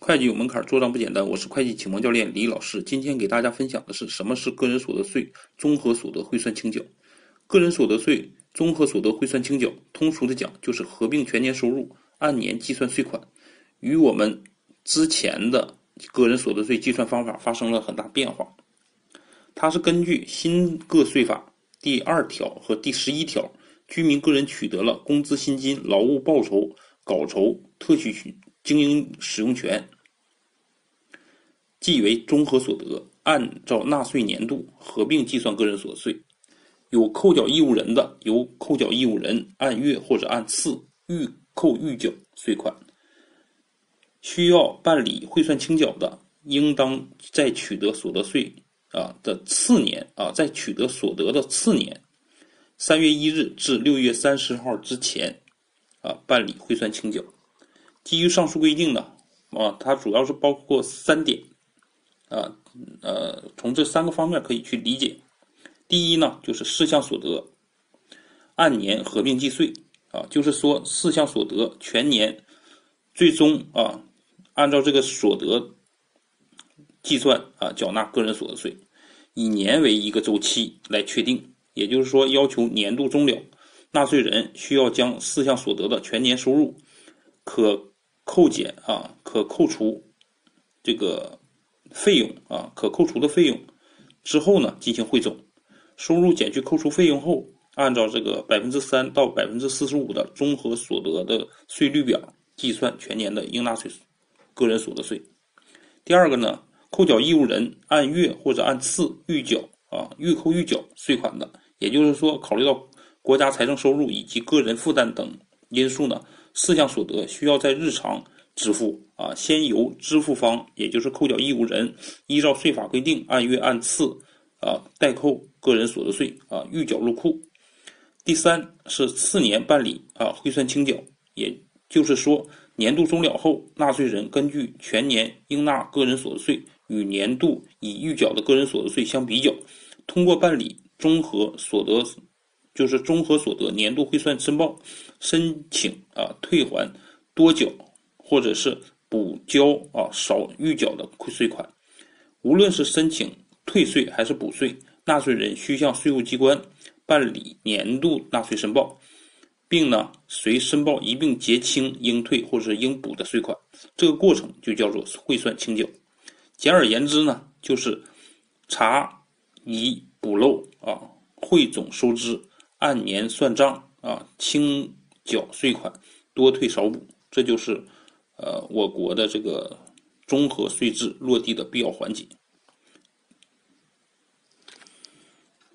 [0.00, 1.28] 会计有门槛，做账不简单。
[1.28, 6.80] 我是会计启蒙教练李老师，今天给大家分享的是什么是个人所得税综合所得汇算清缴。
[7.48, 13.20] 个人所得税综合所得汇算清缴，通俗的讲就是合并全年收入，按年计算税款，
[13.80, 14.44] 与我们
[14.84, 15.74] 之前的
[16.12, 18.46] 个人所得税计算方法发生了很大变化。
[19.56, 21.52] 它是根据新个税法
[21.82, 23.50] 第二条和第十一条，
[23.88, 26.70] 居民个人取得了工资薪金、劳务报酬、
[27.02, 28.12] 稿酬、特许
[28.64, 29.88] 经营使用权，
[31.80, 36.18] 即为综合所得，按照纳税年度合并计算个人所得税。
[36.90, 40.70] 有扣缴义务人的，由扣缴义务人按月或者按次
[41.08, 42.74] 预扣预缴税款。
[44.22, 48.52] 需要办理汇算清缴的，应当在取得所得税
[48.90, 52.02] 啊的次年啊，在取得所得的次年
[52.78, 55.42] 三月一日至六月三十号之前
[56.00, 57.22] 啊办理汇算清缴。
[58.08, 59.06] 基于上述规定呢，
[59.50, 61.38] 啊，它主要是包括三点，
[62.30, 62.50] 啊，
[63.02, 65.14] 呃，从这三个方面可以去理解。
[65.88, 67.46] 第一呢，就是四项所得
[68.54, 69.70] 按年合并计税，
[70.10, 72.34] 啊，就是说四项所得全年
[73.12, 74.00] 最终啊，
[74.54, 75.76] 按照这个所得
[77.02, 78.74] 计算啊，缴纳个人所得税，
[79.34, 83.38] 以年为一个周期来确定，也就是说要求年度终了，
[83.90, 86.74] 纳税人需要将四项所得的全年收入
[87.44, 87.84] 可。
[88.30, 90.04] 扣减啊，可扣除
[90.82, 91.40] 这个
[91.90, 93.58] 费用啊，可扣除的费用
[94.22, 95.34] 之后呢，进行汇总，
[95.96, 97.42] 收入减去扣除费用后，
[97.74, 102.20] 按照这个百分之三到百分之四十五的综合所得的税率表
[102.54, 103.90] 计算全年的应纳税
[104.52, 105.18] 个人所得税。
[106.04, 112.78] 第二个呢，扣缴义务人按月或者按次预缴啊，预扣预缴税款的，也就是说，考虑到
[113.22, 115.34] 国家财政收入以及个人负担等
[115.70, 116.20] 因素呢。
[116.60, 118.20] 四项所得需要在日常
[118.56, 121.94] 支付啊，先由支付方，也就是扣缴义务人，
[122.26, 124.04] 依照税法规定按月按次
[124.60, 127.40] 啊代扣个人所得税啊预缴入库。
[128.24, 130.96] 第三是次年办理啊汇算清缴，
[131.34, 131.56] 也
[131.88, 132.44] 就是说
[132.74, 139.54] 年度终了后，纳税人根据全年应纳个人所得税与年度已预缴的个人所得税相比较，
[140.08, 142.04] 通过办理综合所得。
[142.78, 144.78] 就是综合所得年度汇算申报，
[145.18, 146.88] 申请啊退还
[147.34, 147.66] 多缴
[148.16, 148.78] 或者是
[149.08, 151.68] 补交啊少预缴的税款。
[152.42, 153.34] 无论是申请
[153.66, 154.72] 退税还是补税，
[155.04, 156.56] 纳税人需向税务机关
[157.04, 158.96] 办理年度纳税申报，
[159.66, 163.58] 并呢随申报一并结清应退或者应补的税款。
[163.96, 165.84] 这个过程就叫做汇算清缴。
[166.56, 168.00] 简而言之呢，就是
[168.68, 169.20] 查
[169.64, 171.02] 遗补漏啊，
[171.34, 172.40] 汇总收支。
[172.78, 174.94] 按年算账啊，清
[175.24, 175.92] 缴税款，
[176.34, 177.82] 多退少补，这就是
[178.36, 179.76] 呃我国的这个
[180.26, 182.26] 综合税制落地的必要环节。